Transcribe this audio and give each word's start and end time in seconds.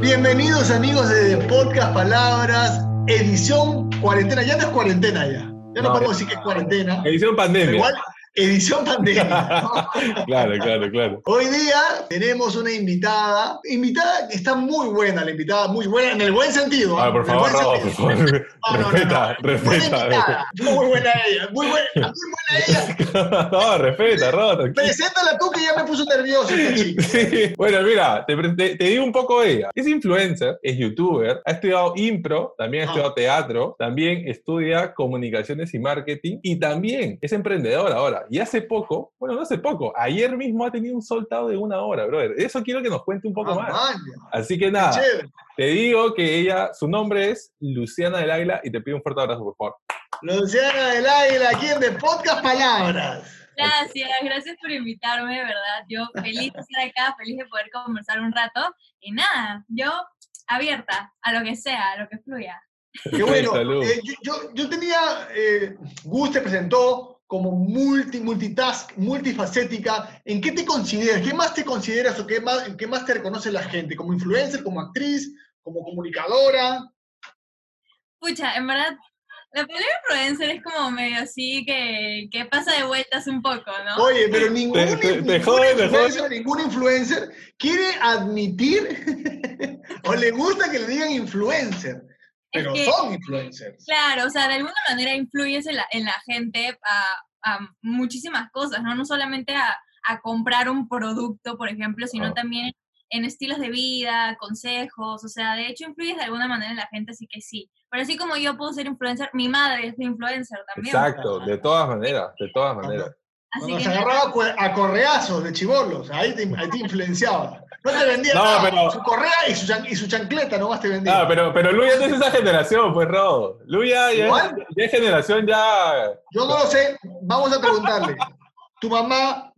Bienvenidos 0.00 0.70
amigos 0.70 1.08
de 1.08 1.36
Podcast 1.48 1.92
Palabras, 1.92 2.80
edición 3.08 3.90
cuarentena. 4.00 4.42
Ya 4.42 4.56
no 4.56 4.62
es 4.62 4.68
cuarentena 4.68 5.26
ya. 5.26 5.32
Ya 5.74 5.82
no, 5.82 5.82
No, 5.82 5.92
podemos 5.92 6.12
decir 6.18 6.28
que 6.28 6.34
es 6.34 6.40
cuarentena. 6.40 7.02
Edición 7.04 7.34
Pero 7.34 7.36
pandemia. 7.36 7.74
igual, 7.76 7.94
edición 8.34 8.84
pandemia. 8.84 9.26
claro, 10.26 10.52
claro, 10.60 10.90
claro. 10.90 11.22
Hoy 11.24 11.46
día 11.46 11.80
tenemos 12.08 12.54
una 12.56 12.70
invitada, 12.70 13.58
invitada 13.64 14.28
que 14.28 14.36
está 14.36 14.54
muy 14.54 14.88
buena, 14.88 15.24
la 15.24 15.30
invitada 15.30 15.68
muy 15.68 15.86
buena, 15.86 16.12
en 16.12 16.20
el 16.20 16.32
buen 16.32 16.52
sentido. 16.52 16.98
Ah, 17.00 17.12
por 17.12 17.26
favor, 17.26 17.50
Robo, 17.52 17.80
por 17.80 17.90
favor. 17.90 18.46
No, 18.70 18.78
no, 18.78 18.90
respeta, 18.90 19.36
respeta. 19.40 20.46
muy 20.62 20.86
buena 20.86 21.10
ella, 21.26 21.48
muy 21.52 21.66
buena, 21.66 22.12
muy 22.12 22.30
buena 22.30 22.64
ella. 22.66 23.48
no, 23.52 23.78
respeta, 23.78 24.30
tranquilo. 24.30 24.72
Preséntala 24.74 25.38
tú 25.38 25.50
que 25.50 25.62
ya 25.62 25.74
me 25.76 25.84
puso 25.84 26.04
nervioso 26.04 26.54
esta 26.54 26.74
chica. 26.74 27.02
Sí. 27.02 27.54
Bueno, 27.56 27.82
mira, 27.82 28.24
te, 28.26 28.36
pre- 28.36 28.54
te- 28.54 28.76
te 28.76 28.84
digo 28.84 29.04
un 29.04 29.12
poco 29.12 29.40
de 29.40 29.52
ella. 29.52 29.70
Es 29.74 29.86
influencer, 29.86 30.58
es 30.62 30.76
youtuber, 30.76 31.40
ha 31.44 31.50
estudiado 31.52 31.92
impro, 31.96 32.54
también 32.56 32.82
ha 32.84 32.86
Ah. 32.86 32.90
estudiado 32.90 33.14
teatro, 33.14 33.76
también 33.78 34.28
estudia 34.28 34.94
comunicaciones 34.94 35.72
y 35.74 35.78
marketing 35.78 36.38
y 36.42 36.56
también 36.58 37.18
es 37.20 37.32
emprendedora 37.32 37.96
ahora. 37.96 38.17
Y 38.30 38.38
hace 38.38 38.62
poco, 38.62 39.12
bueno, 39.18 39.34
no 39.36 39.42
hace 39.42 39.58
poco, 39.58 39.92
ayer 39.96 40.36
mismo 40.36 40.64
ha 40.64 40.70
tenido 40.70 40.94
un 40.94 41.02
soltado 41.02 41.48
de 41.48 41.56
una 41.56 41.80
hora, 41.80 42.06
brother. 42.06 42.32
Eso 42.38 42.62
quiero 42.62 42.82
que 42.82 42.88
nos 42.90 43.04
cuente 43.04 43.26
un 43.28 43.34
poco 43.34 43.52
Ah, 43.52 43.68
más. 43.70 43.96
Así 44.32 44.58
que 44.58 44.70
nada, 44.70 45.00
te 45.56 45.64
digo 45.66 46.14
que 46.14 46.38
ella, 46.40 46.70
su 46.74 46.88
nombre 46.88 47.30
es 47.30 47.52
Luciana 47.60 48.18
del 48.18 48.30
Águila 48.30 48.60
y 48.64 48.70
te 48.70 48.80
pido 48.80 48.96
un 48.96 49.02
fuerte 49.02 49.20
abrazo, 49.22 49.44
por 49.44 49.56
favor. 49.56 49.76
Luciana 50.22 50.88
del 50.90 51.06
Águila, 51.06 51.50
aquí 51.50 51.66
en 51.66 51.80
The 51.80 51.92
Podcast 51.92 52.42
Palabras. 52.42 53.34
Gracias, 53.56 54.08
gracias 54.22 54.56
por 54.60 54.70
invitarme, 54.70 55.32
de 55.36 55.42
verdad. 55.44 55.84
Yo 55.88 56.06
feliz 56.14 56.52
de 56.52 56.60
estar 56.60 56.86
acá, 56.86 57.16
feliz 57.18 57.36
de 57.38 57.46
poder 57.46 57.66
conversar 57.72 58.20
un 58.20 58.32
rato. 58.32 58.60
Y 59.00 59.10
nada, 59.12 59.64
yo 59.68 59.90
abierta 60.46 61.12
a 61.22 61.32
lo 61.32 61.42
que 61.44 61.56
sea, 61.56 61.92
a 61.92 61.96
lo 62.02 62.08
que 62.08 62.18
fluya. 62.18 62.60
Qué 63.10 63.22
bueno. 63.22 63.52
Eh, 63.82 64.00
yo, 64.04 64.14
yo- 64.22 64.50
yo 64.54 64.68
tenía, 64.68 65.28
eh, 65.34 65.76
Gus 66.04 66.30
te 66.32 66.40
presentó 66.40 67.17
como 67.28 67.52
multi, 67.52 68.20
multitask, 68.20 68.96
multifacética. 68.96 70.20
¿En 70.24 70.40
qué 70.40 70.50
te 70.52 70.64
consideras? 70.64 71.20
¿Qué 71.22 71.34
más 71.34 71.52
te 71.54 71.62
consideras 71.62 72.18
o 72.18 72.26
qué 72.26 72.40
más, 72.40 72.66
en 72.66 72.76
qué 72.76 72.86
más 72.86 73.04
te 73.04 73.14
reconoce 73.14 73.52
la 73.52 73.62
gente? 73.62 73.94
¿Como 73.94 74.14
influencer, 74.14 74.62
como 74.64 74.80
actriz, 74.80 75.30
como 75.62 75.84
comunicadora? 75.84 76.90
Pucha, 78.18 78.54
en 78.56 78.66
verdad, 78.66 78.96
la 79.52 79.66
palabra 79.66 79.86
influencer 80.02 80.50
es 80.56 80.62
como 80.62 80.90
medio 80.90 81.18
así 81.20 81.64
que, 81.66 82.28
que 82.32 82.46
pasa 82.46 82.74
de 82.74 82.84
vueltas 82.84 83.26
un 83.26 83.42
poco, 83.42 83.70
¿no? 83.84 84.02
Oye, 84.04 84.28
pero 84.30 84.48
ningún, 84.50 84.72
Te- 84.78 84.96
te- 84.96 85.22
te 85.22 85.38
ningún 85.38 85.42
jode, 85.42 85.74
te 85.74 85.84
influencer, 85.84 86.30
ningún 86.30 86.60
influencer 86.60 87.30
quiere 87.58 87.88
admitir 88.00 89.82
o 90.04 90.14
le 90.14 90.30
gusta 90.30 90.70
que 90.70 90.78
le 90.78 90.86
digan 90.86 91.10
influencer. 91.12 92.02
Pero 92.52 92.72
que- 92.72 92.84
son 92.86 93.12
influencers. 93.12 93.84
Claro, 93.86 94.26
o 94.26 94.30
sea, 94.30 94.48
de 94.48 94.54
alguna 94.54 94.74
manera 94.88 95.14
influyes 95.14 95.66
en 95.66 95.76
la, 95.76 95.86
en 95.90 96.04
la 96.04 96.14
gente 96.26 96.78
a, 96.84 97.04
a 97.42 97.58
muchísimas 97.82 98.50
cosas, 98.50 98.82
¿no? 98.82 98.94
No 98.94 99.04
solamente 99.04 99.54
a, 99.54 99.76
a 100.06 100.20
comprar 100.20 100.68
un 100.70 100.88
producto, 100.88 101.56
por 101.56 101.68
ejemplo, 101.68 102.06
sino 102.06 102.32
también 102.34 102.72
en 103.10 103.24
estilos 103.24 103.58
de 103.58 103.70
vida, 103.70 104.36
consejos, 104.38 105.24
o 105.24 105.28
sea, 105.28 105.54
de 105.54 105.66
hecho 105.68 105.84
influyes 105.88 106.16
de 106.16 106.24
alguna 106.24 106.46
manera 106.46 106.70
en 106.70 106.76
la 106.76 106.88
gente, 106.90 107.12
así 107.12 107.26
que 107.26 107.40
sí. 107.40 107.70
Pero 107.90 108.02
así 108.02 108.16
como 108.18 108.36
yo 108.36 108.56
puedo 108.58 108.72
ser 108.74 108.86
influencer, 108.86 109.30
mi 109.32 109.48
madre 109.48 109.88
es 109.88 109.98
influencer 109.98 110.58
también. 110.74 110.94
Exacto, 110.94 111.40
de 111.40 111.56
todas 111.58 111.88
maneras, 111.88 112.32
de 112.38 112.50
todas 112.52 112.76
maneras. 112.76 113.14
Así 113.50 113.60
Cuando 113.60 113.78
que 113.78 113.84
se 113.84 113.90
agarraba 113.90 114.32
a 114.58 114.72
correazos 114.74 115.42
de 115.44 115.52
chibolos, 115.52 116.10
ahí 116.10 116.34
te, 116.34 116.42
ahí 116.56 116.68
te 116.70 116.78
influenciaba. 116.78 117.64
No 117.84 117.92
te 117.92 118.04
vendía 118.06 118.34
No, 118.34 118.44
nada, 118.44 118.62
pero- 118.62 118.90
su 118.90 118.98
correa 119.00 119.48
y 119.48 119.54
su, 119.54 119.66
chan- 119.66 119.86
y 119.88 119.94
su 119.96 120.06
chancleta 120.08 120.58
nomás 120.58 120.80
te 120.80 120.88
vendía. 120.88 121.20
Ah, 121.20 121.28
pero, 121.28 121.54
pero 121.54 121.72
Luya 121.72 121.96
no 121.96 122.04
es 122.06 122.12
esa 122.12 122.30
generación, 122.30 122.92
pues, 122.92 123.08
Rodo. 123.08 123.60
Luya 123.66 124.12
ya, 124.12 124.26
ya 124.76 124.84
es 124.84 124.90
generación 124.90 125.46
ya... 125.46 126.10
Yo 126.32 126.44
no 126.46 126.58
lo 126.58 126.66
sé, 126.66 126.98
vamos 127.22 127.56
a 127.56 127.60
preguntarle. 127.60 128.16
¿Tu 128.80 128.90
mamá 128.90 129.52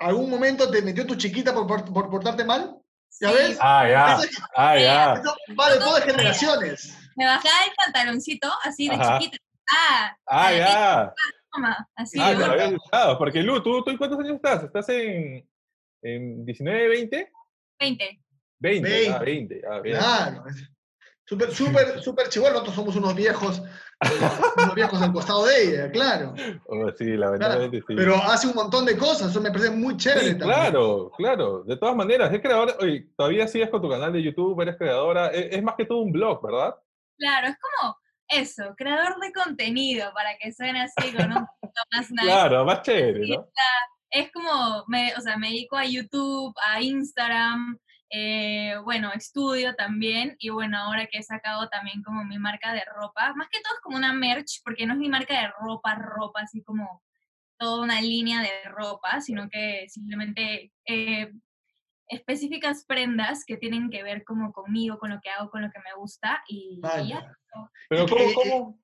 algún 0.00 0.28
momento 0.30 0.70
te 0.70 0.82
metió 0.82 1.06
tu 1.06 1.14
chiquita 1.14 1.52
por, 1.54 1.66
por- 1.66 1.84
por 1.92 2.10
portarte 2.10 2.44
mal? 2.44 2.76
¿Ya 3.20 3.28
sí, 3.28 3.34
ves? 3.34 3.58
Ah, 3.60 3.86
ya, 3.88 4.12
Eso, 4.14 4.22
es- 4.24 4.42
ah, 4.56 4.76
ya. 4.78 5.14
eso 5.14 5.36
va 5.58 5.70
de 5.70 5.78
todas 5.78 6.04
generaciones. 6.04 6.98
Me 7.14 7.24
bajaba 7.26 7.64
el 7.64 7.72
pantaloncito 7.76 8.48
así 8.64 8.88
de 8.88 8.94
Ajá. 8.96 9.18
chiquita. 9.18 9.38
Ah, 9.70 10.16
Ah, 10.26 10.52
ya. 10.52 11.14
Así. 11.94 12.18
Ah, 12.20 12.34
te 12.36 12.46
lo 12.46 12.70
gustado. 12.72 13.18
Porque 13.18 13.42
Lu, 13.42 13.62
¿tú, 13.62 13.82
¿tú 13.82 13.90
en 13.90 13.96
cuántos 13.96 14.18
años 14.20 14.36
estás? 14.36 14.64
¿Estás 14.64 14.88
en, 14.88 15.48
en 16.02 16.44
19, 16.44 16.88
20? 16.88 17.32
20. 17.78 18.20
20, 18.58 18.88
ah, 19.10 19.18
20. 19.18 19.24
20. 19.24 19.62
Ah, 19.70 19.80
bien. 19.80 19.96
Claro. 19.96 20.44
Súper, 21.28 21.50
súper, 21.52 22.00
súper 22.00 22.28
chivolo. 22.28 22.52
Nosotros 22.52 22.76
somos 22.76 22.96
unos 22.96 23.14
viejos, 23.14 23.60
unos 24.58 24.74
viejos 24.76 25.02
al 25.02 25.12
costado 25.12 25.44
de 25.46 25.62
ella, 25.62 25.90
claro. 25.90 26.34
Oh, 26.66 26.88
sí, 26.96 27.16
lamentablemente 27.16 27.78
sí. 27.78 27.94
Pero 27.96 28.14
hace 28.14 28.46
un 28.46 28.54
montón 28.54 28.84
de 28.84 28.96
cosas, 28.96 29.30
eso 29.30 29.40
me 29.40 29.50
parece 29.50 29.70
muy 29.70 29.96
chévere 29.96 30.20
Sí, 30.20 30.38
también. 30.38 30.60
claro, 30.60 31.10
claro. 31.16 31.64
De 31.64 31.76
todas 31.76 31.96
maneras, 31.96 32.32
es 32.32 32.40
creadora. 32.40 32.74
Oye, 32.78 33.08
todavía 33.16 33.48
sigues 33.48 33.70
con 33.70 33.82
tu 33.82 33.90
canal 33.90 34.12
de 34.12 34.22
YouTube, 34.22 34.60
eres 34.60 34.76
creadora. 34.76 35.28
Es, 35.28 35.56
es 35.56 35.62
más 35.64 35.74
que 35.74 35.84
todo 35.84 35.98
un 35.98 36.12
blog, 36.12 36.40
¿verdad? 36.46 36.76
Claro, 37.18 37.48
es 37.48 37.56
como 37.58 37.96
eso, 38.28 38.74
creador 38.76 39.20
de 39.20 39.32
contenido, 39.32 40.12
para 40.14 40.36
que 40.38 40.52
suene 40.52 40.82
así 40.82 41.12
con 41.12 41.32
un 41.32 41.46
poquito 41.60 41.82
más 41.92 42.10
nice. 42.10 42.24
Claro, 42.24 42.64
más 42.64 42.82
chévere, 42.82 43.28
¿no? 43.28 43.46
Es 44.10 44.30
como, 44.32 44.84
me, 44.86 45.14
o 45.14 45.20
sea, 45.20 45.36
me 45.36 45.48
dedico 45.48 45.76
a 45.76 45.84
YouTube, 45.84 46.54
a 46.64 46.80
Instagram, 46.80 47.78
eh, 48.08 48.76
bueno, 48.84 49.12
estudio 49.12 49.74
también, 49.74 50.36
y 50.38 50.50
bueno, 50.50 50.78
ahora 50.78 51.06
que 51.06 51.18
he 51.18 51.22
sacado 51.22 51.68
también 51.68 52.02
como 52.02 52.24
mi 52.24 52.38
marca 52.38 52.72
de 52.72 52.84
ropa, 52.84 53.34
más 53.34 53.48
que 53.48 53.60
todo 53.60 53.74
es 53.74 53.80
como 53.80 53.96
una 53.96 54.12
merch, 54.12 54.62
porque 54.64 54.86
no 54.86 54.94
es 54.94 54.98
mi 54.98 55.08
marca 55.08 55.40
de 55.40 55.48
ropa, 55.58 55.94
ropa, 55.96 56.40
así 56.42 56.62
como 56.62 57.02
toda 57.58 57.82
una 57.82 58.00
línea 58.00 58.42
de 58.42 58.68
ropa, 58.70 59.20
sino 59.20 59.48
que 59.48 59.86
simplemente 59.88 60.72
eh, 60.86 61.32
específicas 62.08 62.84
prendas 62.86 63.44
que 63.44 63.56
tienen 63.56 63.90
que 63.90 64.02
ver 64.02 64.24
como 64.24 64.52
conmigo, 64.52 64.98
con 64.98 65.10
lo 65.10 65.20
que 65.20 65.30
hago, 65.30 65.50
con 65.50 65.62
lo 65.62 65.70
que 65.70 65.78
me 65.80 65.94
gusta, 65.96 66.42
y, 66.48 66.80
y 67.02 67.08
ya. 67.08 67.36
Pero 67.88 68.06
¿cómo, 68.06 68.24
cómo. 68.34 68.78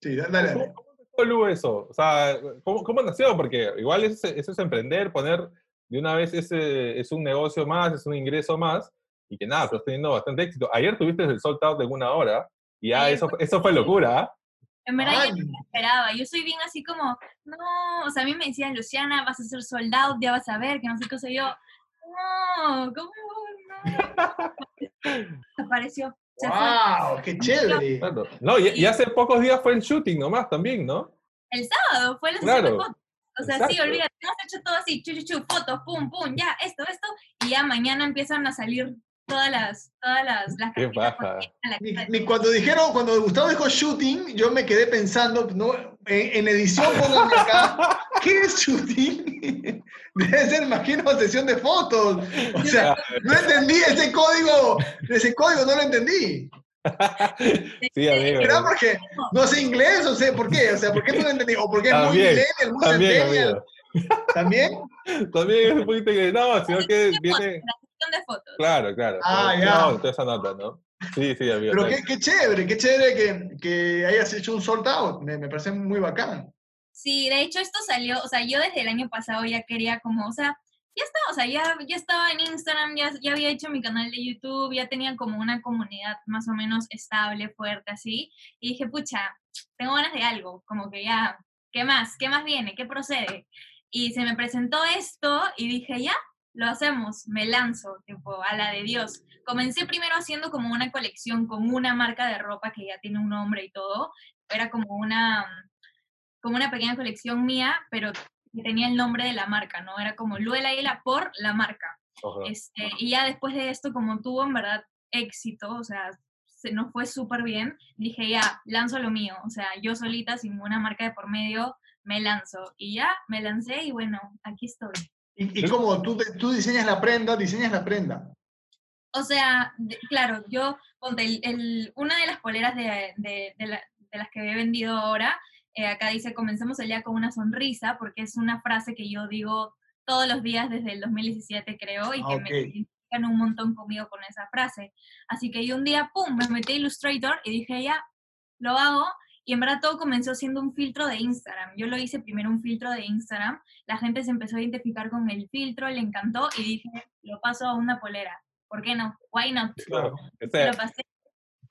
Sí, 0.00 0.16
dale, 0.16 0.30
dale. 0.48 0.72
¿Cómo, 0.74 0.88
cómo 1.30 1.48
eso? 1.48 1.86
O 1.88 1.92
sea, 1.94 2.36
¿cómo, 2.64 2.82
cómo 2.82 3.02
nació? 3.02 3.36
Porque 3.36 3.72
igual 3.78 4.04
eso, 4.04 4.26
es- 4.28 4.36
eso 4.36 4.52
es 4.52 4.58
emprender, 4.58 5.12
poner 5.12 5.48
de 5.88 5.98
una 5.98 6.14
vez 6.14 6.34
ese 6.34 6.98
es 7.00 7.10
un 7.12 7.22
negocio 7.24 7.66
más, 7.66 7.92
es 7.94 8.06
un 8.06 8.14
ingreso 8.14 8.56
más, 8.58 8.90
y 9.30 9.36
que 9.36 9.46
nada, 9.46 9.64
pero 9.66 9.76
estás 9.78 9.84
teniendo 9.86 10.10
bastante 10.12 10.42
éxito. 10.42 10.68
Ayer 10.72 10.96
tuviste 10.96 11.24
el 11.24 11.40
sold 11.40 11.58
out 11.62 11.78
de 11.78 11.86
una 11.86 12.10
hora, 12.12 12.48
y 12.80 12.90
ya 12.90 13.10
eso, 13.10 13.28
fue- 13.28 13.42
eso 13.42 13.60
fue 13.62 13.72
locura, 13.72 14.18
¿ah? 14.20 14.34
En 14.84 14.96
verdad 14.96 15.12
yo 15.14 15.20
Ay. 15.20 15.30
no 15.32 15.46
me 15.52 15.58
esperaba. 15.64 16.12
Yo 16.14 16.24
soy 16.24 16.42
bien 16.44 16.58
así 16.64 16.82
como, 16.82 17.18
no, 17.44 18.04
o 18.06 18.10
sea, 18.10 18.22
a 18.22 18.26
mí 18.26 18.34
me 18.34 18.46
decían, 18.46 18.74
Luciana, 18.74 19.22
vas 19.22 19.38
a 19.38 19.44
ser 19.44 19.62
soldado, 19.62 20.16
ya 20.18 20.32
vas 20.32 20.48
a 20.48 20.56
ver, 20.56 20.80
que 20.80 20.88
no 20.88 20.96
sé 20.96 21.06
qué 21.06 21.18
sé 21.18 21.34
yo. 21.34 21.44
No, 22.08 22.92
¿cómo 22.94 23.10
no? 23.68 24.44
Fue. 25.68 25.88
¡Wow! 26.48 27.20
¡Qué 27.24 27.38
chévere! 27.38 28.00
No, 28.40 28.58
y, 28.58 28.68
y 28.68 28.86
hace 28.86 29.06
pocos 29.08 29.40
días 29.40 29.60
fue 29.62 29.72
el 29.74 29.80
shooting 29.80 30.18
nomás 30.18 30.48
también, 30.48 30.86
¿no? 30.86 31.10
El 31.50 31.66
sábado 31.66 32.16
fue 32.20 32.32
la 32.32 32.38
sesión 32.38 32.56
de 32.56 32.62
Claro. 32.70 32.76
fotos. 32.84 32.96
O 33.40 33.44
sea, 33.44 33.68
sí, 33.68 33.78
olvídate, 33.80 34.12
hemos 34.20 34.36
hecho 34.44 34.62
todo 34.64 34.74
así, 34.76 35.00
chu, 35.02 35.12
chu, 35.14 35.22
chu, 35.24 35.44
fotos, 35.48 35.80
pum, 35.84 36.10
pum, 36.10 36.34
ya, 36.36 36.56
esto, 36.64 36.82
esto, 36.88 37.06
y 37.44 37.50
ya 37.50 37.62
mañana 37.62 38.04
empiezan 38.04 38.44
a 38.48 38.52
salir 38.52 38.96
todas 39.28 39.48
las, 39.50 39.92
todas 40.02 40.24
las, 40.24 40.54
las 40.58 40.72
Qué 40.74 40.86
baja. 40.86 41.38
la 41.62 42.06
Ni, 42.08 42.24
cuando 42.24 42.50
dijeron, 42.50 42.92
cuando 42.92 43.20
Gustavo 43.22 43.48
dijo 43.48 43.68
shooting, 43.68 44.34
yo 44.34 44.50
me 44.50 44.66
quedé 44.66 44.88
pensando, 44.88 45.48
¿no? 45.54 45.72
en, 46.06 46.36
en 46.36 46.48
edición 46.48 46.86
pónganme 46.98 47.34
acá, 47.36 48.00
¿qué 48.22 48.40
es 48.42 48.56
shooting? 48.60 49.82
Debe 50.14 50.50
ser, 50.50 50.62
imagino, 50.64 51.18
sesión 51.18 51.46
de 51.46 51.56
fotos. 51.56 52.24
O 52.54 52.64
sea, 52.64 52.96
no 53.22 53.32
entendí 53.32 53.74
ese 53.74 54.12
código, 54.12 54.78
ese 55.08 55.34
código 55.34 55.64
no 55.64 55.76
lo 55.76 55.82
entendí. 55.82 56.50
sí, 57.94 58.08
amigo. 58.08 58.40
¿Será 58.40 58.62
porque 58.62 58.98
no 59.32 59.46
sé 59.46 59.62
inglés 59.62 60.06
o 60.06 60.14
sé 60.14 60.32
por 60.32 60.50
qué? 60.50 60.72
O 60.72 60.78
sea, 60.78 60.92
¿por 60.92 61.02
qué 61.04 61.12
no 61.12 61.22
lo 61.24 61.30
entendí? 61.30 61.54
¿O 61.56 61.70
porque 61.70 61.90
es 61.90 61.94
muy 61.94 62.16
millennial, 62.16 62.72
muy 62.72 62.84
También, 62.84 63.12
centennial? 63.12 63.48
amigo. 63.48 63.66
¿También? 64.34 64.72
También 65.32 65.66
es 65.66 65.72
un 65.74 65.86
poquito 65.86 66.10
que, 66.12 66.32
no, 66.32 66.64
sino 66.64 66.78
que 66.86 67.12
viene... 67.22 67.60
La 67.64 67.74
sesión 67.80 68.10
de 68.12 68.24
fotos. 68.26 68.54
Claro, 68.56 68.94
claro. 68.94 69.18
Ah, 69.24 69.54
ya. 69.58 69.80
no, 69.80 70.08
esa 70.08 70.24
nota, 70.24 70.54
¿no? 70.54 70.82
Sí, 71.14 71.34
sí, 71.36 71.50
amigo. 71.50 71.72
Pero 71.76 71.88
qué, 71.88 72.02
qué 72.06 72.18
chévere, 72.18 72.66
qué 72.66 72.76
chévere 72.76 73.14
que, 73.14 73.56
que 73.60 74.06
hayas 74.06 74.32
hecho 74.34 74.54
un 74.54 74.62
sold 74.62 74.86
out. 74.88 75.22
Me, 75.22 75.38
me 75.38 75.48
parece 75.48 75.70
muy 75.70 76.00
bacán. 76.00 76.52
Sí, 77.00 77.28
de 77.28 77.42
hecho 77.42 77.60
esto 77.60 77.78
salió, 77.86 78.18
o 78.24 78.26
sea, 78.26 78.42
yo 78.44 78.58
desde 78.58 78.80
el 78.80 78.88
año 78.88 79.08
pasado 79.08 79.44
ya 79.44 79.62
quería 79.62 80.00
como, 80.00 80.26
o 80.26 80.32
sea, 80.32 80.58
ya 80.96 81.04
estaba, 81.04 81.30
o 81.30 81.34
sea, 81.34 81.46
ya, 81.46 81.76
ya 81.88 81.94
estaba 81.94 82.30
en 82.32 82.40
Instagram, 82.40 82.96
ya, 82.96 83.12
ya 83.22 83.32
había 83.32 83.50
hecho 83.50 83.70
mi 83.70 83.80
canal 83.80 84.10
de 84.10 84.24
YouTube, 84.24 84.74
ya 84.74 84.88
tenía 84.88 85.14
como 85.16 85.38
una 85.38 85.62
comunidad 85.62 86.16
más 86.26 86.48
o 86.48 86.54
menos 86.54 86.86
estable, 86.90 87.50
fuerte, 87.50 87.92
así, 87.92 88.32
y 88.58 88.70
dije, 88.70 88.88
pucha, 88.88 89.38
tengo 89.76 89.94
ganas 89.94 90.12
de 90.12 90.24
algo, 90.24 90.64
como 90.66 90.90
que 90.90 91.04
ya, 91.04 91.38
¿qué 91.70 91.84
más? 91.84 92.16
¿Qué 92.18 92.28
más 92.28 92.42
viene? 92.44 92.74
¿Qué 92.74 92.84
procede? 92.84 93.46
Y 93.90 94.12
se 94.12 94.22
me 94.24 94.34
presentó 94.34 94.82
esto 94.96 95.40
y 95.56 95.68
dije, 95.68 96.02
ya, 96.02 96.16
lo 96.52 96.66
hacemos, 96.66 97.28
me 97.28 97.46
lanzo, 97.46 98.02
tipo, 98.06 98.42
a 98.42 98.56
la 98.56 98.72
de 98.72 98.82
Dios. 98.82 99.22
comencé 99.46 99.86
primero 99.86 100.16
haciendo 100.16 100.50
como 100.50 100.72
una 100.74 100.90
colección 100.90 101.46
con 101.46 101.72
una 101.72 101.94
marca 101.94 102.26
de 102.26 102.38
ropa 102.38 102.72
que 102.72 102.86
ya 102.86 102.98
tiene 103.00 103.20
un 103.20 103.28
nombre 103.28 103.64
y 103.64 103.70
todo. 103.70 104.12
Era 104.48 104.68
como 104.70 104.96
una, 104.96 105.46
como 106.40 106.56
una 106.56 106.70
pequeña 106.70 106.96
colección 106.96 107.44
mía, 107.44 107.74
pero 107.90 108.12
que 108.54 108.62
tenía 108.62 108.88
el 108.88 108.96
nombre 108.96 109.24
de 109.24 109.32
la 109.32 109.46
marca, 109.46 109.82
¿no? 109.82 109.98
Era 109.98 110.16
como 110.16 110.38
Luela 110.38 110.74
Hila 110.74 111.02
por 111.04 111.30
la 111.38 111.52
marca. 111.52 111.98
Ajá. 112.16 112.50
Este, 112.50 112.90
y 112.98 113.10
ya 113.10 113.24
después 113.24 113.54
de 113.54 113.70
esto, 113.70 113.92
como 113.92 114.20
tuvo 114.20 114.44
en 114.44 114.54
verdad 114.54 114.84
éxito, 115.10 115.70
o 115.74 115.84
sea, 115.84 116.10
se 116.46 116.72
nos 116.72 116.90
fue 116.92 117.06
súper 117.06 117.42
bien, 117.42 117.78
dije 117.96 118.28
ya, 118.28 118.60
lanzo 118.64 118.98
lo 118.98 119.10
mío, 119.10 119.36
o 119.44 119.50
sea, 119.50 119.68
yo 119.80 119.94
solita, 119.94 120.36
sin 120.38 120.60
una 120.60 120.80
marca 120.80 121.04
de 121.04 121.12
por 121.12 121.28
medio, 121.30 121.76
me 122.02 122.20
lanzo. 122.20 122.74
Y 122.76 122.94
ya, 122.94 123.10
me 123.28 123.40
lancé 123.40 123.84
y 123.84 123.92
bueno, 123.92 124.18
aquí 124.42 124.66
estoy. 124.66 124.90
Y, 125.36 125.64
y 125.64 125.68
como 125.68 126.02
tú, 126.02 126.16
te- 126.16 126.32
tú 126.36 126.50
diseñas 126.50 126.84
la 126.86 127.00
prenda, 127.00 127.36
diseñas 127.36 127.70
la 127.70 127.84
prenda. 127.84 128.32
O 129.12 129.22
sea, 129.22 129.72
de- 129.78 129.98
claro, 130.08 130.44
yo, 130.48 130.78
ponte, 130.98 131.24
el, 131.24 131.40
el- 131.44 131.92
una 131.94 132.16
de 132.16 132.26
las 132.26 132.40
poleras 132.40 132.74
de, 132.74 133.12
de- 133.16 133.54
de 133.56 133.66
la- 133.66 133.82
de 133.98 134.18
las 134.18 134.28
que 134.30 134.40
he 134.50 134.54
vendido 134.56 134.96
ahora, 134.96 135.38
eh, 135.78 135.86
acá 135.86 136.08
dice, 136.10 136.34
comencemos 136.34 136.80
el 136.80 136.88
día 136.88 137.02
con 137.02 137.14
una 137.14 137.30
sonrisa, 137.30 137.96
porque 137.98 138.22
es 138.22 138.36
una 138.36 138.60
frase 138.62 138.96
que 138.96 139.08
yo 139.08 139.28
digo 139.28 139.76
todos 140.04 140.26
los 140.26 140.42
días 140.42 140.68
desde 140.70 140.92
el 140.94 141.00
2017, 141.00 141.78
creo, 141.78 142.14
y 142.14 142.20
Ah, 142.20 142.26
que 142.28 142.34
ok. 142.34 142.42
me 142.42 142.48
identifican 142.58 143.24
un 143.26 143.38
montón 143.38 143.74
conmigo 143.76 144.08
con 144.08 144.20
esa 144.28 144.48
frase. 144.50 144.92
Así 145.28 145.52
que 145.52 145.64
yo 145.64 145.76
un 145.76 145.84
día, 145.84 146.10
pum, 146.12 146.36
me 146.36 146.48
metí 146.48 146.72
a 146.72 146.76
Illustrator 146.76 147.40
y 147.44 147.50
dije, 147.50 147.82
ya, 147.82 148.04
lo 148.58 148.72
hago. 148.76 149.04
Y 149.44 149.52
en 149.52 149.60
verdad 149.60 149.78
todo 149.80 149.98
comenzó 149.98 150.34
siendo 150.34 150.60
un 150.60 150.74
filtro 150.74 151.06
de 151.06 151.16
Instagram. 151.16 151.70
Yo 151.76 151.86
lo 151.86 151.96
hice 151.96 152.18
primero 152.20 152.50
un 152.50 152.60
filtro 152.60 152.90
de 152.90 153.04
Instagram. 153.04 153.60
La 153.86 153.98
gente 153.98 154.24
se 154.24 154.30
empezó 154.30 154.56
a 154.56 154.60
identificar 154.60 155.08
con 155.10 155.30
el 155.30 155.48
filtro, 155.48 155.88
le 155.88 156.00
encantó 156.00 156.48
y 156.58 156.62
dije, 156.64 156.88
lo 157.22 157.40
paso 157.40 157.66
a 157.66 157.74
una 157.74 158.00
polera. 158.00 158.42
¿Por 158.66 158.82
qué 158.82 158.94
no? 158.96 159.16
Why 159.32 159.52
not? 159.52 159.72
Claro. 159.86 160.16
Ese, 160.40 160.66
Lo 160.66 160.72
pasé. 160.74 161.02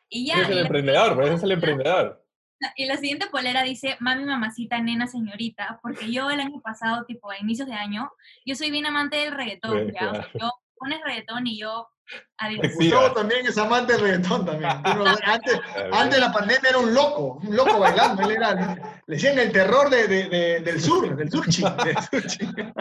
Y 0.09 0.31
ese 0.31 0.38
ya, 0.38 0.44
es 0.44 0.50
el 0.50 0.57
y 0.57 0.62
emprendedor, 0.62 1.15
pues 1.15 1.27
ese 1.27 1.36
es 1.36 1.44
el 1.44 1.51
emprendedor. 1.59 2.26
Y 2.75 2.86
la 2.86 2.98
siguiente 2.98 3.27
polera 3.31 3.63
dice, 3.63 3.98
mami, 4.00 4.25
mamacita, 4.25 4.80
nena, 4.80 5.07
señorita, 5.07 5.80
porque 5.81 6.12
yo 6.12 6.30
el 6.31 6.39
año 6.39 6.59
pasado, 6.62 7.06
tipo 7.06 7.30
a 7.30 7.38
inicios 7.39 7.68
de 7.68 7.74
año, 7.75 8.12
yo 8.45 8.56
soy 8.56 8.71
bien 8.71 8.86
amante 8.86 9.18
del 9.18 9.33
reggaetón, 9.33 9.88
Sí, 9.88 9.94
¿ya? 9.94 10.09
O 10.09 10.13
sea, 10.15 10.24
claro. 10.24 10.39
yo 10.39 10.51
pones 10.75 11.00
reggaetón 11.04 11.48
y 11.48 11.59
yo, 11.59 11.88
adiós. 12.38 12.74
Gustavo 12.75 13.12
también 13.13 13.45
es 13.45 13.57
amante 13.57 13.94
del 13.94 14.01
reggaetón 14.01 14.45
también. 14.45 14.71
Antes, 15.25 15.59
antes 15.92 16.15
de 16.15 16.19
la 16.19 16.31
pandemia 16.31 16.69
era 16.69 16.77
un 16.80 16.94
loco, 16.94 17.39
un 17.44 17.56
loco 17.56 17.80
bailando. 17.80 18.24
Él 18.24 18.31
era, 18.38 18.54
le 19.07 19.15
decían 19.15 19.38
el 19.39 19.51
terror 19.51 19.89
de, 19.89 20.07
de- 20.07 20.30
de- 20.30 20.59
del 20.62 20.80
sur, 20.81 21.15
del 21.15 21.30
surchi. 21.31 21.63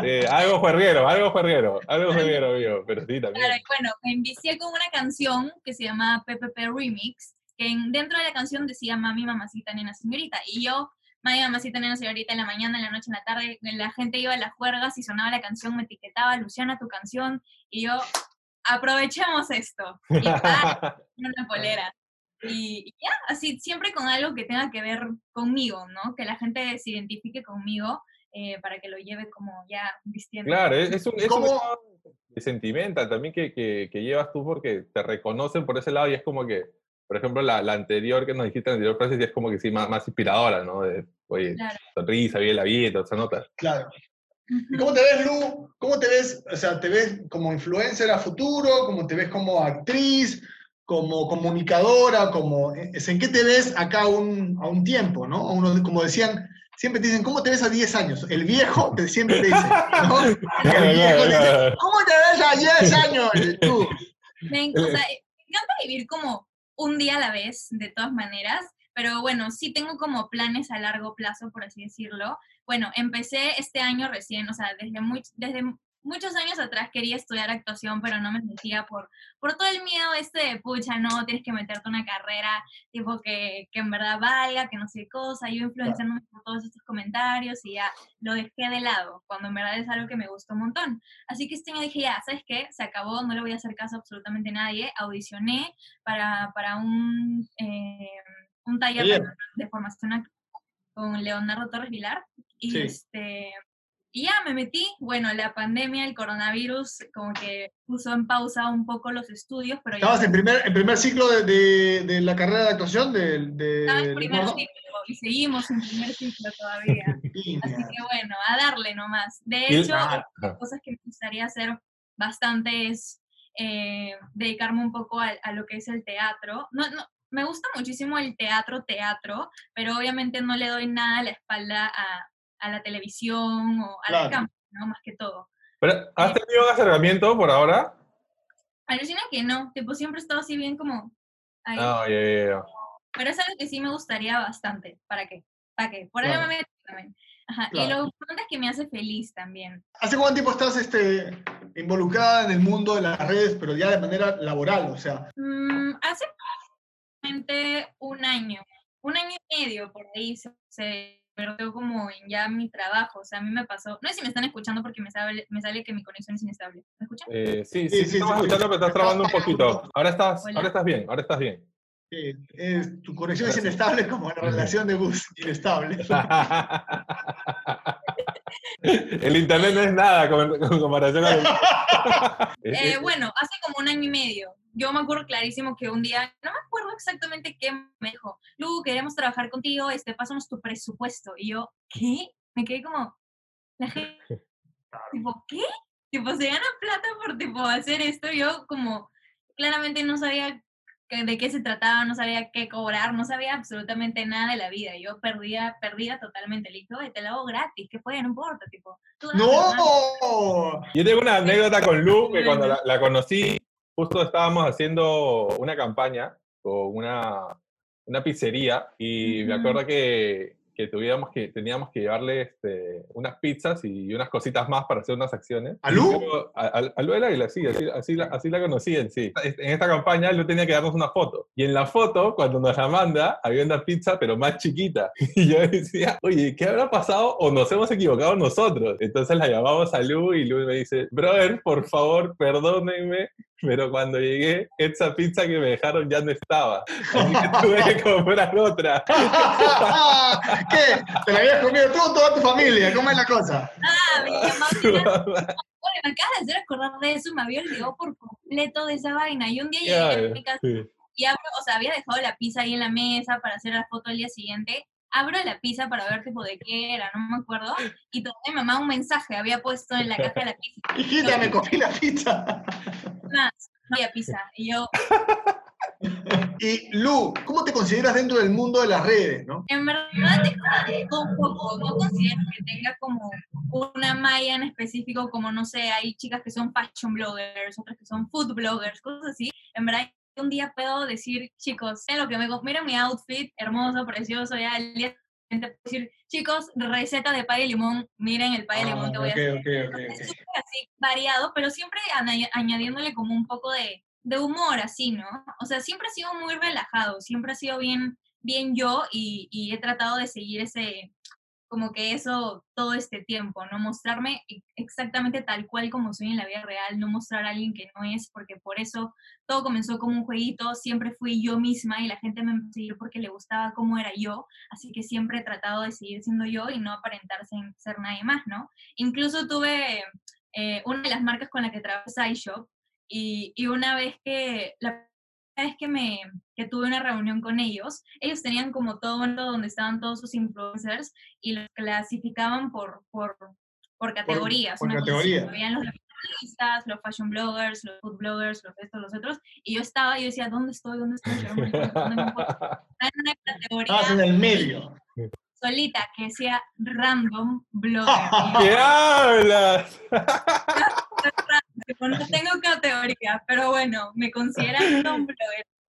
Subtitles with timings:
[0.02, 3.34] Eh, algo juerguero, algo juerguero, algo juerguero, mío, pero sí también.
[3.34, 7.92] Claro, y bueno, me envicié con una canción que se llama PPP Remix, que en-
[7.92, 10.38] dentro de la canción decía mami, mamacita, nena, señorita.
[10.46, 10.90] Y yo,
[11.22, 14.18] mami, mamacita, nena, señorita, en la mañana, en la noche, en la tarde, la gente
[14.18, 17.42] iba a las juergas y sonaba la canción, me etiquetaba, Luciana, tu canción.
[17.70, 17.98] Y yo,
[18.64, 20.00] aprovechemos esto.
[20.10, 21.94] Y una polera.
[22.42, 25.00] Y, y ya, así, siempre con algo que tenga que ver
[25.32, 26.14] conmigo, ¿no?
[26.14, 30.50] Que la gente se identifique conmigo eh, para que lo lleve como ya vistiendo.
[30.50, 31.44] Claro, es, un, es un
[32.36, 36.22] sentimental también que, que, que llevas tú porque te reconocen por ese lado y es
[36.22, 36.64] como que,
[37.06, 39.58] por ejemplo, la, la anterior que nos dijiste, la anterior frase, sí es como que
[39.58, 40.82] sí, más, más inspiradora, ¿no?
[40.82, 41.76] De, oye, Claro.
[41.94, 43.46] sonrisa, vive la vida, se nota.
[43.56, 43.88] Claro.
[44.48, 45.68] ¿Y cómo te ves, Lu?
[45.78, 46.42] ¿Cómo te ves?
[46.50, 48.68] O sea, ¿te ves como influencer a futuro?
[48.86, 50.42] ¿Cómo te ves como actriz?
[50.84, 52.30] ¿Como comunicadora?
[52.30, 55.26] Como, es ¿En qué te ves acá a un, a un tiempo?
[55.26, 55.48] ¿no?
[55.48, 58.24] A uno, como decían, siempre te dicen, ¿cómo te ves a 10 años?
[58.30, 59.66] El viejo te, siempre te dice,
[60.08, 60.24] ¿no?
[60.24, 63.30] El viejo te dice, ¿cómo te ves a 10 años?
[63.62, 63.88] Tú.
[64.50, 66.46] Me, en- o sea, eh, me encanta vivir como
[66.76, 68.61] un día a la vez, de todas maneras,
[68.94, 72.38] pero bueno, sí tengo como planes a largo plazo, por así decirlo.
[72.64, 75.62] Bueno, empecé este año recién, o sea, desde, muy, desde
[76.06, 80.14] muchos años atrás quería estudiar actuación, pero no me sentía por, por todo el miedo
[80.14, 84.68] este de, pucha, no, tienes que meterte una carrera tipo que, que en verdad valga,
[84.68, 88.68] que no sé qué cosa, yo influenciándome por todos estos comentarios y ya lo dejé
[88.70, 91.02] de lado, cuando en verdad es algo que me gustó un montón.
[91.26, 92.68] Así que este año dije, ya, ¿sabes qué?
[92.70, 94.92] Se acabó, no le voy a hacer caso a absolutamente nadie.
[94.96, 95.74] Audicioné
[96.04, 98.08] para, para un, eh,
[98.64, 100.24] un taller de, de formación
[100.94, 102.24] con Leonardo Torres Vilar.
[102.58, 102.80] Y, Sí.
[102.82, 103.52] este,
[104.16, 104.88] y ya me metí.
[104.98, 109.98] Bueno, la pandemia, el coronavirus, como que puso en pausa un poco los estudios, pero
[109.98, 113.12] ya ¿Estabas en primer, en primer ciclo de, de- de la carrera de actuación?
[113.12, 117.04] De, de, estaba en primer ciclo y seguimos en primer ciclo todavía.
[117.62, 119.42] Así que bueno, a darle nomás.
[119.44, 119.94] De hecho,
[120.58, 121.78] cosas que me gustaría hacer
[122.16, 123.20] bastante es
[123.58, 126.68] eh, dedicarme un poco a, a lo que es el teatro.
[126.70, 131.23] No, no, me gusta muchísimo el teatro, teatro, pero obviamente no le doy nada a
[131.23, 132.26] la espalda a,
[132.60, 134.25] a la televisión o a Claro.
[134.25, 134.86] la cámara, ¿no?
[134.88, 135.48] Más que todo.
[135.80, 137.94] Pero, ¿has tenido un acercamiento por ahora?
[138.86, 141.10] Alucina que no, tipo, siempre he estado así bien como
[141.64, 141.76] ahí.
[141.76, 142.64] Ya, ya, ya.
[143.12, 144.98] Pero es algo que sí me gustaría bastante.
[145.06, 145.44] ¿Para qué?
[145.75, 146.08] ¿Para qué?
[146.12, 146.38] Por Claro.
[146.40, 147.16] algo me meto también.
[147.48, 147.68] Ajá.
[147.72, 147.98] Y Claro.
[147.98, 149.84] lo importante es que me hace feliz también.
[150.00, 151.30] ¿Hace cuánto tiempo estás este,
[151.76, 154.90] involucrada en el mundo de las redes, pero ya de manera laboral?
[154.90, 156.25] O sea, Mm, hace
[157.98, 158.62] un año,
[159.02, 163.21] un año y medio por ahí se, se convirtió como en ya mi trabajo.
[163.21, 165.47] O sea, a mí me pasó, no sé si me están escuchando porque me sale,
[165.50, 166.83] me sale que mi conexión es inestable.
[166.99, 167.28] ¿Me escuchan?
[167.31, 169.90] Eh, sí, sí, Sí, sí, sí, estamos escuchando, pero estás trabando un poquito.
[169.95, 170.57] Ahora estás, Hola.
[170.57, 171.64] ahora estás bien, ahora estás bien.
[172.11, 175.99] eh, eh, tu conexión es inestable como la relación de Gus, inestable.
[178.83, 181.40] El internet no es nada con, con comparación el...
[181.40, 181.47] Es-
[182.62, 184.55] Eh, es- bueno, hace como un año y medio.
[184.73, 188.38] Yo me acuerdo clarísimo que un día, no me acuerdo exactamente qué me dijo,
[188.87, 191.33] queremos trabajar contigo, este, pásanos tu presupuesto.
[191.37, 192.28] Y yo, ¿qué?
[192.55, 193.14] Me quedé como,
[193.78, 194.43] la gente,
[195.12, 195.62] tipo, ¿qué?
[196.11, 198.31] Tipo, se gana plata por, tipo, hacer esto.
[198.31, 199.11] Yo como,
[199.57, 200.62] claramente no sabía
[201.11, 204.93] de qué se trataba, no sabía qué cobrar, no sabía absolutamente nada de la vida.
[204.99, 206.71] Yo perdía, perdía totalmente.
[206.71, 208.99] Le dije, te lo hago gratis, que puede, no importa, tipo.
[209.19, 209.76] tú dame nomás".
[209.76, 210.83] ¡No!
[210.95, 213.59] Yo tengo una anécdota con Lu, que cuando la, la conocí,
[213.97, 217.57] justo estábamos haciendo una campaña con una,
[218.06, 223.82] una pizzería y me acuerdo que, que, tuviéramos que teníamos que llevarle este, unas pizzas
[223.84, 225.78] y unas cositas más para hacer unas acciones.
[225.80, 226.18] ¿A Lu?
[226.20, 229.32] Pero A, a- a Lu era Águila, sí, así, así, la, así la conocían, sí.
[229.42, 231.48] En esta campaña Lu tenía que darnos una foto.
[231.56, 235.12] Y en la foto, cuando nos la manda, había una pizza, pero más chiquita.
[235.34, 238.98] Y yo decía, oye, ¿qué habrá pasado o nos hemos equivocado nosotros?
[239.00, 243.30] Entonces la llamamos a Lu y Lu me dice, brother, por favor, perdónenme,
[243.62, 246.84] pero cuando llegué, esa pizza que me dejaron ya no estaba.
[246.88, 249.04] Así que tuve que comprar otra.
[250.70, 251.02] ¿Qué?
[251.25, 252.92] ¿Te la habías comido tú o toda tu familia?
[252.94, 253.70] ¿Cómo es la cosa?
[253.82, 254.66] Ah, mi mamá
[256.04, 259.48] me acabas de hacer acordar de eso, me había olvidado por completo de esa vaina.
[259.48, 260.60] Y un día llegué a mi casa
[261.16, 263.86] y abro, o sea, había dejado la pizza ahí en la mesa para hacer la
[263.88, 264.86] foto el día siguiente.
[265.10, 267.75] Abro la pizza para ver tipo de qué era, no me acuerdo.
[268.12, 270.98] Y mi mamá un mensaje había puesto en la caja de la pizza.
[270.98, 272.64] Hijita, me comí la pizza.
[273.32, 274.38] Más, no había pizza.
[274.56, 274.88] Y yo,
[276.58, 279.64] Y Lu, ¿cómo te consideras dentro del mundo de las redes, no?
[279.68, 280.08] en verdad
[281.08, 281.78] todo un poco.
[281.78, 283.30] No considero que tenga como
[283.70, 288.06] una malla en específico, como no sé, hay chicas que son fashion bloggers, otras que
[288.06, 289.50] son food bloggers, cosas así.
[289.75, 294.57] En verdad, un día puedo decir, chicos, lo que me miren mi outfit, hermoso, precioso,
[294.57, 295.16] ya el día
[295.49, 299.19] siguiente puedo decir, chicos, receta de pay de limón, miren el pay de limón que
[299.19, 299.50] voy a hacer.
[299.50, 300.26] Ah, ok, ok, ok, Es ok.
[300.26, 302.00] súper así variado, pero siempre
[302.52, 305.26] añadiéndole como un poco de, de humor, así, ¿no?
[305.61, 309.73] O sea, siempre ha sido muy relajado, siempre ha sido bien, bien yo y, y
[309.73, 311.12] he tratado de seguir ese,
[311.68, 316.37] como que eso todo este tiempo, no mostrarme e- exactamente tal cual como soy en
[316.37, 319.14] la vida real, no mostrar a alguien que no es, porque por eso
[319.46, 323.18] todo comenzó como un jueguito, siempre fui yo misma y la gente me seguir porque
[323.18, 326.78] le gustaba cómo era yo, así que siempre he tratado de seguir siendo yo y
[326.78, 328.70] no aparentarse en ser nadie más, ¿no?
[328.96, 330.04] Incluso tuve
[330.52, 332.68] eh, una de las marcas con la que trabajo, SciShop,
[333.08, 335.06] y, y una vez que, la
[335.64, 336.20] vez que, me,
[336.54, 340.34] que tuve una reunión con ellos, ellos tenían como todo un donde estaban todos sus
[340.34, 343.36] influencers y los clasificaban por, por,
[343.98, 344.78] por categorías.
[344.78, 344.98] por así.
[344.98, 345.48] categoría.
[345.48, 345.84] Habían los
[346.86, 350.26] los fashion bloggers, los food bloggers, los estos, los otros, y yo estaba, y yo
[350.26, 350.98] decía, ¿dónde estoy?
[350.98, 351.34] ¿Dónde estoy?
[351.34, 354.94] Estaba en una categoría en el medio.
[355.52, 358.12] solita que decía random blogger.
[358.60, 358.68] Y
[362.00, 365.26] no tengo categoría, pero bueno, me consideran.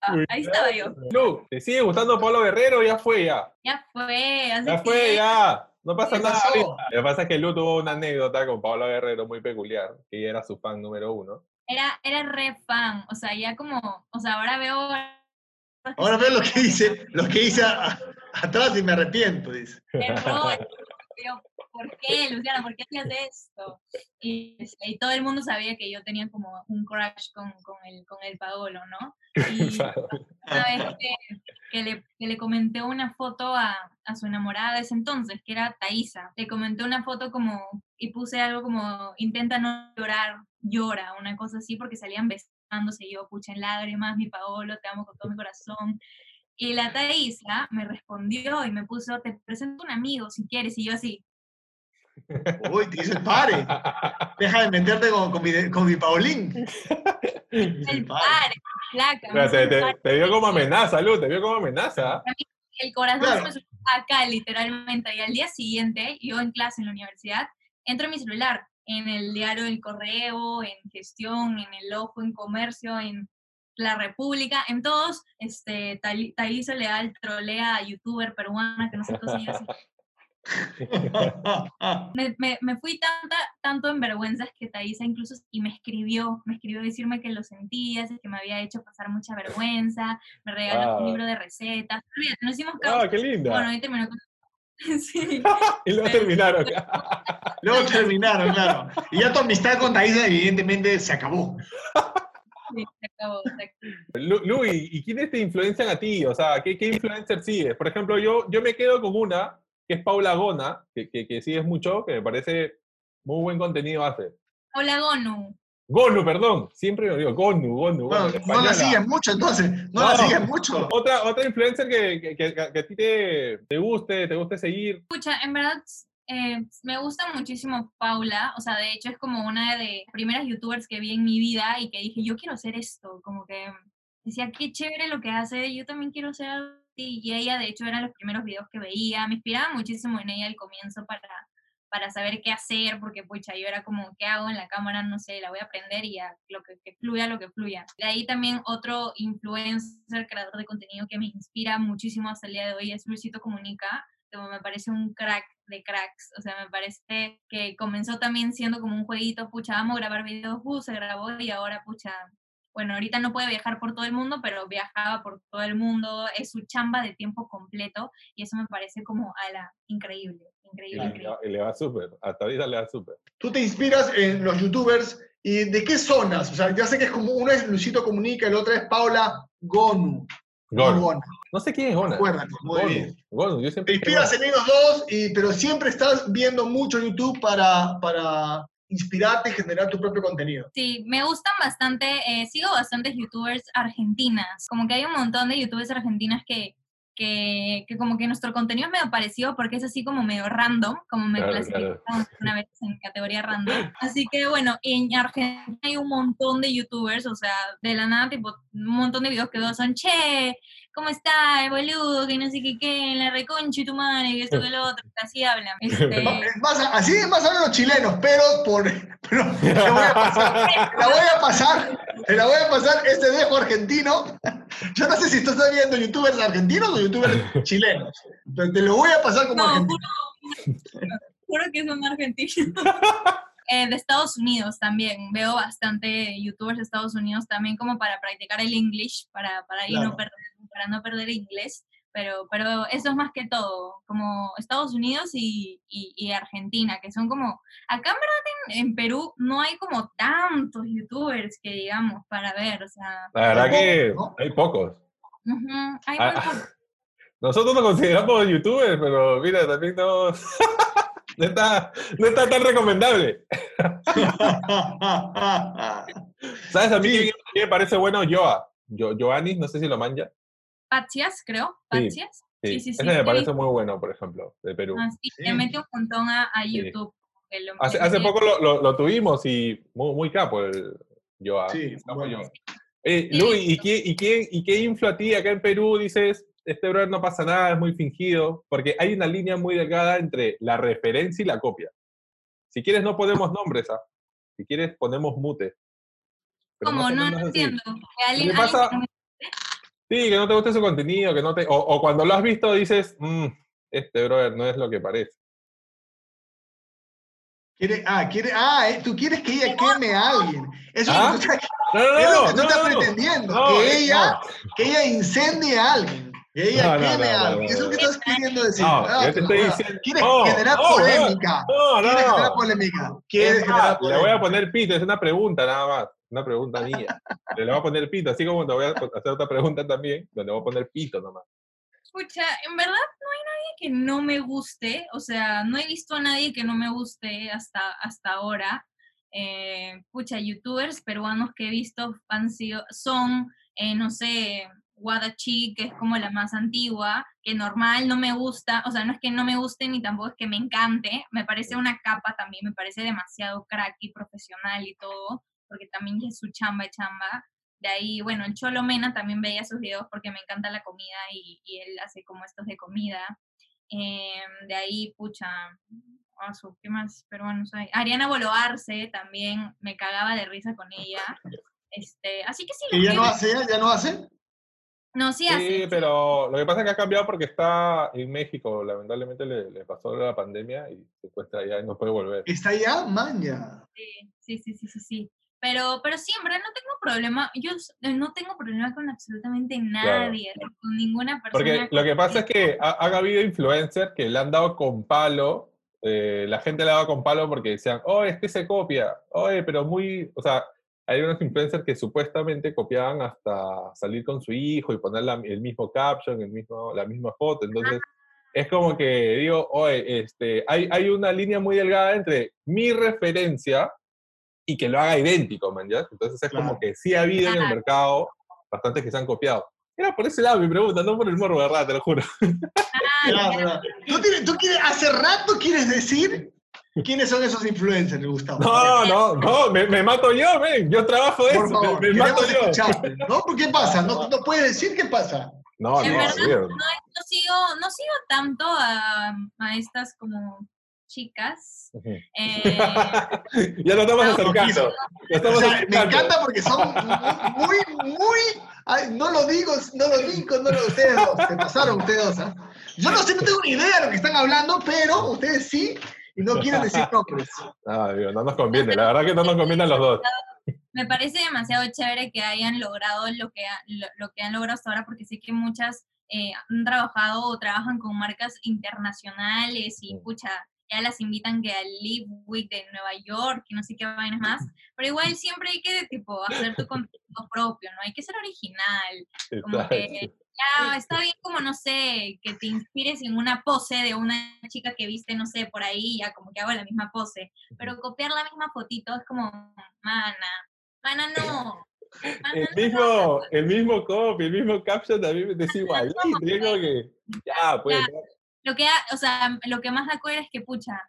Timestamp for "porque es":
199.54-199.84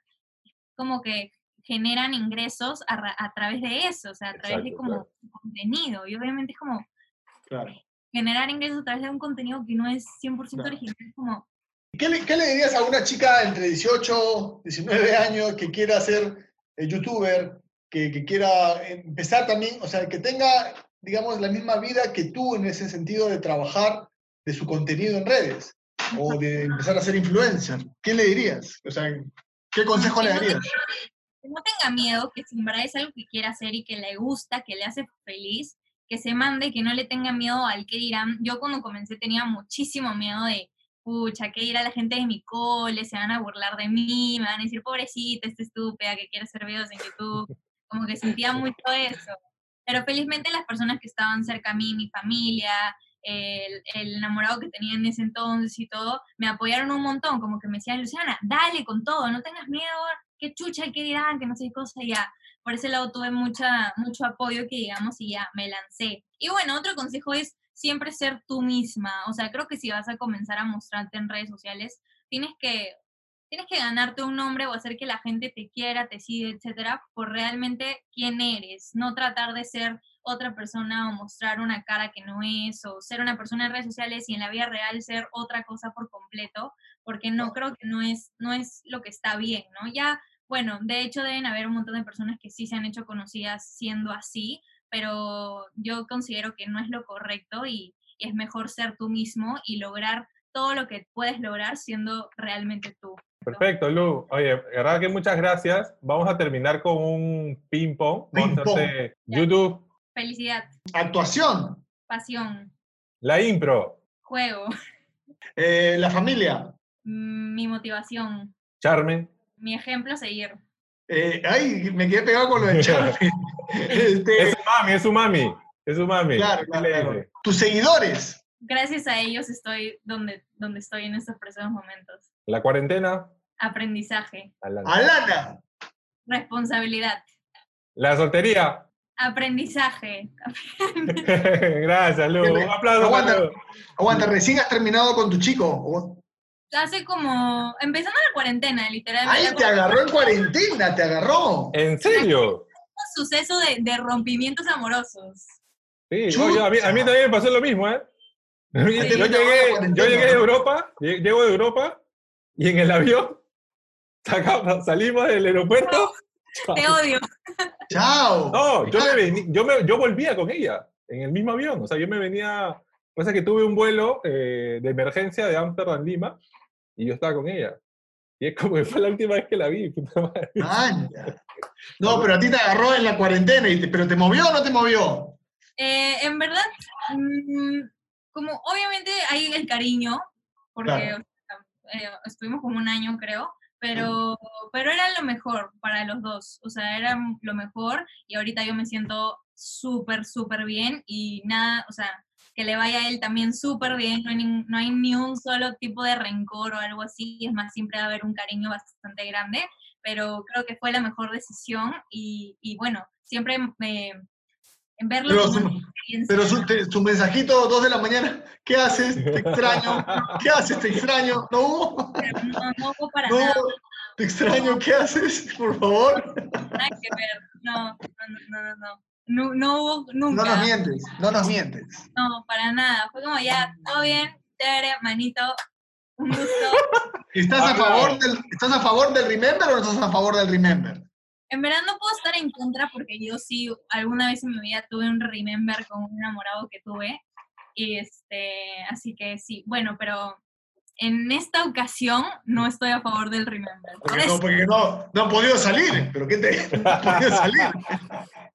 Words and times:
como 0.75 1.01
que 1.01 1.33
generan 1.63 2.13
ingresos 2.13 2.81
a, 2.87 2.95
a 3.17 3.33
través 3.33 3.61
de 3.61 3.87
eso, 3.87 4.11
o 4.11 4.15
sea, 4.15 4.29
a 4.29 4.33
través 4.33 4.63
de 4.63 4.69
Exacto, 4.69 4.77
como 4.77 4.89
claro. 4.89 5.11
contenido, 5.41 6.07
y 6.07 6.15
obviamente 6.15 6.53
es 6.53 6.57
como 6.59 6.85
Claro. 7.45 7.73
Generar 8.11 8.49
ingresos 8.49 8.79
a 8.81 8.83
través 8.83 9.03
de 9.03 9.09
un 9.09 9.19
contenido 9.19 9.63
que 9.67 9.75
no 9.75 9.89
es 9.89 10.05
100% 10.21 10.49
Claro. 10.49 10.67
original, 10.69 10.95
como, 11.15 11.47
¿Qué 11.97 12.07
le, 12.09 12.21
qué 12.25 12.37
le 12.37 12.47
dirías 12.47 12.73
a 12.73 12.83
una 12.83 13.03
chica 13.03 13.43
entre 13.43 13.67
18, 13.67 14.61
19 14.63 15.15
años 15.17 15.55
que 15.55 15.69
quiera 15.71 15.99
ser 15.99 16.49
eh, 16.77 16.87
youtuber, 16.87 17.59
que, 17.89 18.11
que 18.11 18.23
quiera 18.23 18.87
empezar 18.87 19.45
también, 19.45 19.77
o 19.81 19.87
sea, 19.87 20.07
que 20.07 20.19
tenga, 20.19 20.73
digamos, 21.01 21.39
la 21.41 21.49
misma 21.49 21.77
vida 21.77 22.13
que 22.13 22.25
tú 22.25 22.55
en 22.55 22.65
ese 22.65 22.87
sentido 22.89 23.27
de 23.27 23.39
trabajar 23.39 24.07
de 24.45 24.53
su 24.53 24.65
contenido 24.65 25.17
en 25.17 25.25
redes 25.25 25.75
o 26.17 26.37
de 26.37 26.63
empezar 26.63 26.97
a 26.97 27.01
ser 27.01 27.15
influencer? 27.15 27.79
¿Qué 28.01 28.13
le 28.13 28.23
dirías? 28.23 28.79
O 28.85 28.91
sea, 28.91 29.13
¿qué 29.71 29.83
consejo 29.85 30.21
le 30.21 30.29
no 30.29 30.35
darías? 30.35 30.53
tenga- 30.53 31.11
que 31.41 31.49
no 31.49 31.61
tenga 31.63 31.93
miedo, 31.95 32.31
que 32.33 32.43
si 32.43 32.57
en 32.57 32.65
verdad 32.65 32.85
es 32.85 32.95
algo 32.95 33.11
que 33.15 33.25
quiere 33.25 33.47
hacer 33.47 33.73
y 33.75 33.83
que 33.83 33.97
le 33.97 34.15
gusta, 34.15 34.61
que 34.61 34.75
le 34.75 34.85
hace 34.85 35.05
feliz, 35.25 35.75
que 36.11 36.17
se 36.17 36.35
mande, 36.35 36.73
que 36.73 36.83
no 36.83 36.93
le 36.93 37.05
tenga 37.05 37.31
miedo 37.31 37.65
al 37.65 37.85
que 37.85 37.95
dirán. 37.95 38.37
Yo 38.41 38.59
cuando 38.59 38.81
comencé 38.81 39.15
tenía 39.15 39.45
muchísimo 39.45 40.13
miedo 40.13 40.43
de, 40.43 40.69
pucha, 41.03 41.53
que 41.53 41.61
dirá 41.61 41.83
la 41.83 41.91
gente 41.91 42.17
de 42.17 42.25
mi 42.25 42.41
cole, 42.41 43.05
se 43.05 43.15
van 43.15 43.31
a 43.31 43.39
burlar 43.39 43.77
de 43.77 43.87
mí, 43.87 44.35
me 44.37 44.45
van 44.45 44.59
a 44.59 44.63
decir, 44.63 44.83
pobrecita, 44.83 45.47
esta 45.47 45.63
estúpida 45.63 46.17
que 46.17 46.27
quiere 46.27 46.43
hacer 46.43 46.65
videos 46.65 46.91
en 46.91 46.97
YouTube. 46.97 47.57
Como 47.87 48.05
que 48.05 48.17
sentía 48.17 48.51
mucho 48.51 48.75
eso. 48.93 49.31
Pero 49.85 50.03
felizmente 50.03 50.51
las 50.51 50.65
personas 50.65 50.99
que 50.99 51.07
estaban 51.07 51.45
cerca 51.45 51.71
a 51.71 51.75
mí, 51.75 51.93
mi 51.95 52.09
familia, 52.09 52.73
el, 53.21 53.81
el 53.93 54.15
enamorado 54.15 54.59
que 54.59 54.67
tenía 54.67 54.95
en 54.95 55.05
ese 55.05 55.21
entonces 55.21 55.79
y 55.79 55.87
todo, 55.87 56.21
me 56.35 56.49
apoyaron 56.49 56.91
un 56.91 57.03
montón, 57.03 57.39
como 57.39 57.57
que 57.57 57.69
me 57.69 57.77
decían, 57.77 58.01
Luciana, 58.01 58.37
dale 58.41 58.83
con 58.83 59.05
todo, 59.05 59.31
no 59.31 59.41
tengas 59.41 59.69
miedo, 59.69 59.95
qué 60.37 60.53
chucha, 60.53 60.91
qué 60.91 61.03
dirán, 61.03 61.39
que 61.39 61.45
no 61.45 61.55
sé 61.55 61.67
qué 61.67 61.71
cosa, 61.71 62.03
y 62.03 62.09
ya. 62.09 62.29
Por 62.63 62.73
ese 62.73 62.89
lado 62.89 63.11
tuve 63.11 63.31
mucha, 63.31 63.93
mucho 63.97 64.25
apoyo 64.25 64.67
que 64.69 64.77
digamos 64.77 65.15
y 65.19 65.31
ya 65.31 65.49
me 65.53 65.69
lancé. 65.69 66.23
Y 66.39 66.49
bueno, 66.49 66.77
otro 66.77 66.95
consejo 66.95 67.33
es 67.33 67.55
siempre 67.73 68.11
ser 68.11 68.43
tú 68.47 68.61
misma. 68.61 69.11
O 69.27 69.33
sea, 69.33 69.51
creo 69.51 69.67
que 69.67 69.77
si 69.77 69.89
vas 69.89 70.07
a 70.07 70.17
comenzar 70.17 70.59
a 70.59 70.65
mostrarte 70.65 71.17
en 71.17 71.29
redes 71.29 71.49
sociales, 71.49 72.01
tienes 72.29 72.51
que, 72.59 72.93
tienes 73.49 73.67
que 73.67 73.79
ganarte 73.79 74.23
un 74.23 74.35
nombre 74.35 74.67
o 74.67 74.73
hacer 74.73 74.97
que 74.97 75.05
la 75.05 75.17
gente 75.17 75.51
te 75.53 75.69
quiera, 75.69 76.07
te 76.07 76.19
siga, 76.19 76.49
etcétera, 76.49 77.03
por 77.13 77.31
realmente 77.31 78.05
quién 78.13 78.39
eres. 78.39 78.91
No 78.93 79.13
tratar 79.15 79.53
de 79.53 79.65
ser 79.65 79.99
otra 80.23 80.55
persona 80.55 81.09
o 81.09 81.13
mostrar 81.13 81.59
una 81.59 81.83
cara 81.83 82.11
que 82.11 82.23
no 82.23 82.39
es, 82.43 82.85
o 82.85 83.01
ser 83.01 83.21
una 83.21 83.37
persona 83.37 83.65
en 83.65 83.71
redes 83.71 83.87
sociales 83.87 84.29
y 84.29 84.35
en 84.35 84.41
la 84.41 84.49
vida 84.49 84.67
real 84.67 85.01
ser 85.01 85.27
otra 85.31 85.63
cosa 85.63 85.91
por 85.91 86.09
completo, 86.09 86.73
porque 87.03 87.31
no 87.31 87.51
creo 87.51 87.75
que 87.75 87.87
no 87.87 88.01
es, 88.01 88.31
no 88.37 88.53
es 88.53 88.81
lo 88.85 89.01
que 89.01 89.09
está 89.09 89.35
bien, 89.35 89.63
¿no? 89.81 89.91
Ya, 89.91 90.21
bueno, 90.51 90.79
de 90.81 90.99
hecho 90.99 91.23
deben 91.23 91.45
haber 91.45 91.65
un 91.65 91.75
montón 91.75 91.95
de 91.95 92.03
personas 92.03 92.37
que 92.41 92.49
sí 92.49 92.67
se 92.67 92.75
han 92.75 92.83
hecho 92.83 93.05
conocidas 93.05 93.73
siendo 93.73 94.11
así, 94.11 94.61
pero 94.89 95.63
yo 95.75 96.05
considero 96.07 96.55
que 96.57 96.67
no 96.67 96.77
es 96.77 96.89
lo 96.89 97.05
correcto 97.05 97.65
y, 97.65 97.95
y 98.17 98.27
es 98.27 98.33
mejor 98.33 98.67
ser 98.67 98.97
tú 98.99 99.07
mismo 99.07 99.55
y 99.65 99.77
lograr 99.77 100.27
todo 100.51 100.75
lo 100.75 100.89
que 100.89 101.07
puedes 101.13 101.39
lograr 101.39 101.77
siendo 101.77 102.29
realmente 102.35 102.97
tú. 102.99 103.15
Perfecto, 103.45 103.89
Lu. 103.89 104.27
Oye, 104.29 104.55
verdad 104.75 104.99
que 104.99 105.07
muchas 105.07 105.37
gracias. 105.37 105.95
Vamos 106.01 106.27
a 106.27 106.37
terminar 106.37 106.81
con 106.81 106.97
un 106.97 107.57
a 107.57 107.69
Ping-pong. 107.69 108.25
hacerte 108.33 109.15
Ya. 109.25 109.39
YouTube, 109.39 109.87
Felicidad, 110.13 110.65
Actuación, 110.93 111.81
pasión, 112.07 112.73
la 113.21 113.41
impro, 113.41 114.01
juego, 114.21 114.65
eh, 115.55 115.95
la 115.97 116.09
familia. 116.09 116.73
mm, 117.05 117.55
mi 117.55 117.69
motivación, 117.69 118.53
Charmen. 118.81 119.29
Mi 119.61 119.73
ejemplo 119.75 120.13
a 120.13 120.17
seguir. 120.17 120.53
Eh, 121.07 121.41
ay, 121.45 121.91
me 121.93 122.07
quedé 122.09 122.23
pegado 122.23 122.49
con 122.49 122.61
lo 122.61 122.67
de 122.67 122.81
Charlie. 122.81 123.13
Este, 123.73 124.43
Es 124.43 124.51
su 124.53 124.63
mami, 124.65 124.91
es 124.93 125.01
su 125.01 125.11
mami. 125.13 125.55
Es 125.85 125.95
su 125.95 126.05
mami. 126.05 126.35
Claro, 126.35 126.61
¿Qué 126.63 126.67
claro, 126.67 126.87
claro. 126.89 127.25
Tus 127.41 127.55
seguidores. 127.57 128.45
Gracias 128.59 129.07
a 129.07 129.17
ellos 129.19 129.49
estoy 129.49 129.97
donde, 130.03 130.45
donde 130.55 130.79
estoy 130.79 131.05
en 131.05 131.15
estos 131.15 131.37
precisos 131.39 131.71
momentos. 131.71 132.31
La 132.47 132.61
cuarentena. 132.61 133.27
Aprendizaje, 133.59 134.53
Alana. 134.61 134.91
Alana. 134.93 135.59
responsabilidad, 136.27 137.23
La 137.95 138.17
soltería. 138.17 138.85
aprendizaje. 139.15 140.29
Gracias, 141.25 142.29
Lu. 142.31 142.41
Un 142.53 142.69
aplauso. 142.69 143.05
Aguanta. 143.05 143.49
Aguanta, 143.97 144.25
recién 144.25 144.59
has 144.59 144.69
terminado 144.69 145.15
con 145.15 145.29
tu 145.29 145.37
chico. 145.39 146.20
Hace 146.73 147.03
como, 147.03 147.75
empezando 147.81 148.17
la 148.27 148.33
cuarentena, 148.33 148.89
literalmente. 148.89 149.47
Ay, 149.49 149.55
te 149.55 149.65
agarró 149.65 150.01
en 150.01 150.09
cuarentena, 150.09 150.95
te 150.95 151.03
agarró. 151.03 151.69
¿En 151.73 151.99
serio? 151.99 152.65
un 152.65 153.25
suceso 153.25 153.57
de, 153.59 153.77
de 153.79 153.97
rompimientos 153.97 154.67
amorosos. 154.67 155.45
Sí, 156.09 156.27
no, 156.37 156.53
yo- 156.55 156.65
a, 156.65 156.69
mí, 156.69 156.77
a 156.83 156.91
mí 156.93 156.99
también 157.03 157.25
me 157.25 157.29
pasó 157.37 157.49
lo 157.49 157.59
mismo, 157.61 157.87
¿eh? 157.89 158.01
Yo 158.73 158.85
llegué, 158.85 159.17
yo 159.17 160.05
llegué 160.05 160.25
de. 160.27 160.31
Europa, 160.31 160.93
lle- 160.99 161.21
llego 161.21 161.43
de 161.43 161.51
Europa 161.51 162.01
y 162.55 162.69
en 162.69 162.79
el 162.79 162.91
avión 162.91 163.37
sacamos- 164.25 164.85
salimos 164.85 165.27
del 165.27 165.45
aeropuerto. 165.45 166.13
Te 166.75 166.87
odio. 166.87 167.19
Chao. 167.89 168.49
No, 168.51 168.87
yo, 168.87 168.99
me 168.99 169.21
vení- 169.21 169.45
yo, 169.49 169.65
me- 169.65 169.85
yo 169.85 169.97
volvía 169.97 170.35
con 170.35 170.49
ella 170.49 170.87
en 171.07 171.23
el 171.23 171.31
mismo 171.31 171.51
avión. 171.51 171.81
O 171.83 171.87
sea, 171.87 171.97
yo 171.97 172.07
me 172.07 172.19
venía. 172.19 172.81
Pasa 173.13 173.33
que 173.33 173.41
tuve 173.41 173.63
un 173.65 173.75
vuelo 173.75 174.21
eh, 174.23 174.79
de 174.81 174.89
emergencia 174.89 175.47
de 175.47 175.57
Amsterdam 175.57 176.03
Lima 176.05 176.39
y 177.01 177.07
yo 177.07 177.13
estaba 177.15 177.33
con 177.33 177.47
ella. 177.49 177.75
Y 178.39 178.47
es 178.47 178.55
como 178.55 178.75
que 178.75 178.85
fue 178.85 179.01
la 179.01 179.09
última 179.09 179.35
vez 179.35 179.47
que 179.47 179.57
la 179.57 179.67
vi. 179.69 179.89
puta 179.91 180.21
madre. 180.21 180.51
No, 181.99 182.21
pero 182.21 182.35
a 182.35 182.39
ti 182.39 182.49
te 182.49 182.55
agarró 182.57 182.93
en 182.95 183.03
la 183.03 183.17
cuarentena, 183.17 183.67
y 183.67 183.79
te- 183.79 183.87
pero 183.87 184.07
¿te 184.07 184.15
movió 184.15 184.47
o 184.47 184.53
no 184.53 184.61
te 184.63 184.69
movió? 184.69 185.35
Eh, 185.77 186.15
en 186.23 186.37
verdad, 186.37 186.61
mm, 187.15 187.81
como 188.31 188.51
obviamente 188.71 189.11
hay 189.29 189.51
el 189.53 189.65
cariño, 189.67 190.19
porque 190.73 190.91
Claro. 190.91 191.23
eh, 191.93 192.09
estuvimos 192.25 192.61
como 192.61 192.77
un 192.77 192.87
año, 192.87 193.17
creo, 193.19 193.51
pero, 193.79 194.37
pero 194.71 194.91
era 194.91 195.09
lo 195.17 195.23
mejor 195.25 195.71
para 195.81 196.05
los 196.05 196.21
dos, 196.21 196.59
o 196.63 196.69
sea, 196.69 196.97
era 196.97 197.17
lo 197.41 197.53
mejor 197.55 198.07
y 198.27 198.35
ahorita 198.35 198.63
yo 198.63 198.75
me 198.75 198.85
siento 198.85 199.39
súper, 199.55 200.23
súper 200.25 200.65
bien 200.65 201.03
y 201.07 201.41
nada, 201.45 201.85
o 201.89 201.93
sea, 201.93 202.23
que 202.53 202.63
le 202.65 202.75
vaya 202.75 202.99
a 203.01 203.09
él 203.09 203.19
también 203.19 203.53
súper 203.53 203.95
bien, 203.95 204.23
no 204.23 204.29
hay, 204.31 204.35
ni, 204.37 204.45
no 204.67 204.77
hay 204.77 204.89
ni 204.91 205.15
un 205.15 205.37
solo 205.37 205.73
tipo 205.75 206.03
de 206.03 206.15
rencor 206.15 206.73
o 206.73 206.79
algo 206.79 207.01
así, 207.01 207.39
es 207.41 207.53
más, 207.53 207.73
siempre 207.73 207.97
va 207.99 208.05
a 208.05 208.07
haber 208.07 208.25
un 208.25 208.33
cariño 208.33 208.69
bastante 208.69 209.25
grande, 209.25 209.63
pero 210.01 210.43
creo 210.51 210.65
que 210.65 210.75
fue 210.75 210.91
la 210.91 210.99
mejor 211.01 211.31
decisión 211.31 211.93
y, 212.09 212.57
y 212.61 212.75
bueno, 212.77 213.05
siempre 213.23 213.57
me, 213.77 214.09
en 214.97 215.07
verlo 215.09 215.29
Pero 215.29 215.43
como 215.47 215.69
su- 215.79 215.81
Pero 216.27 216.43
su, 216.45 216.57
¿no? 216.57 216.65
te- 216.65 216.85
su 216.85 217.01
mensajito, 217.01 217.67
dos 217.67 217.83
de 217.83 217.89
la 217.89 217.97
mañana, 217.99 218.43
¿qué 218.65 218.75
haces? 218.75 219.15
Te 219.15 219.39
extraño. 219.39 220.05
¿Qué 220.43 220.49
haces? 220.49 220.79
Te 220.79 220.89
extraño. 220.89 221.47
¿No 221.51 221.59
hubo? 221.61 222.13
No, 222.43 222.71
no 222.77 222.91
hubo 222.99 223.09
para 223.13 223.29
No 223.29 223.39
nada. 223.39 223.53
Te 224.17 224.25
extraño, 224.25 224.77
¿qué 224.77 224.93
haces? 224.93 225.53
Por 225.57 225.79
favor. 225.79 226.33
nada 226.35 226.89
que 226.89 227.09
ver. 227.15 227.49
No, 227.61 227.97
no, 227.97 227.97
no, 228.49 228.61
no, 228.63 228.75
no. 228.75 229.03
No, 229.27 229.53
no 229.53 229.81
hubo 229.81 230.05
No 230.13 230.29
nunca. 230.31 230.43
nos 230.43 230.65
mientes, 230.65 231.03
no 231.19 231.31
nos 231.31 231.47
mientes. 231.47 232.09
No, 232.15 232.43
para 232.47 232.71
nada. 232.71 233.09
Fue 233.11 233.23
como 233.23 233.39
ya, 233.39 233.73
todo 233.85 234.01
bien, 234.01 234.29
chévere, 234.59 234.93
manito. 235.01 235.41
Un 236.17 236.29
gusto. 236.29 236.43
¿Estás 237.33 237.61
a, 237.71 237.75
favor 237.75 238.19
del, 238.19 238.37
¿Estás 238.51 238.71
a 238.73 238.79
favor 238.81 239.13
del 239.13 239.25
Remember 239.27 239.69
o 239.69 239.71
no 239.77 239.81
estás 239.81 239.97
a 240.03 240.11
favor 240.11 240.35
del 240.35 240.49
Remember? 240.49 241.01
En 241.49 241.61
verdad 241.61 241.79
no 241.85 241.97
puedo 241.97 242.15
estar 242.15 242.35
en 242.37 242.49
contra 242.51 242.89
porque 242.93 243.17
yo 243.19 243.37
sí, 243.37 243.69
alguna 243.89 244.27
vez 244.27 244.43
en 244.43 244.51
mi 244.51 244.59
vida 244.61 244.85
tuve 244.89 245.09
un 245.09 245.19
remember 245.19 245.85
con 245.87 246.03
un 246.03 246.17
enamorado 246.17 246.67
que 246.69 246.79
tuve. 246.83 247.21
Y 247.75 247.97
este, 247.97 248.83
así 248.89 249.15
que 249.15 249.37
sí, 249.37 249.63
bueno, 249.65 249.95
pero 249.99 250.37
en 251.01 251.31
esta 251.31 251.65
ocasión 251.65 252.23
no 252.45 252.67
estoy 252.67 252.91
a 252.91 253.01
favor 253.01 253.31
del 253.31 253.47
remember. 253.47 253.93
Por 253.99 254.11
Porque 254.11 254.27
no, 254.27 254.39
porque 254.39 254.65
no, 254.67 255.09
no 255.13 255.23
han 255.23 255.29
podido 255.29 255.57
salir. 255.57 256.09
¿Pero 256.13 256.27
qué 256.27 256.37
te.? 256.37 256.77
No 256.83 256.89
han 256.91 257.01
podido 257.01 257.35
salir. 257.35 257.71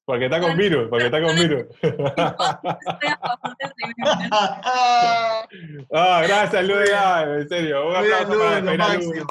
Porque 0.05 0.25
está 0.27 0.41
con 0.41 0.57
virus, 0.57 0.89
porque 0.89 1.07
está 1.07 1.21
con 1.21 1.35
virus. 1.35 1.65
estoy 1.83 1.99
a 1.99 3.19
favor 3.19 3.57
del 3.59 3.73
remember. 3.77 4.31
Ah, 5.93 6.23
gracias, 6.27 6.65
Luis. 6.65 6.91
Ay, 6.97 7.25
en 7.41 7.49
serio. 7.49 7.89
Un 7.89 7.97
aplauso 7.97 8.35
lo 8.35 8.39
para 8.39 8.77
máximo. 8.77 9.27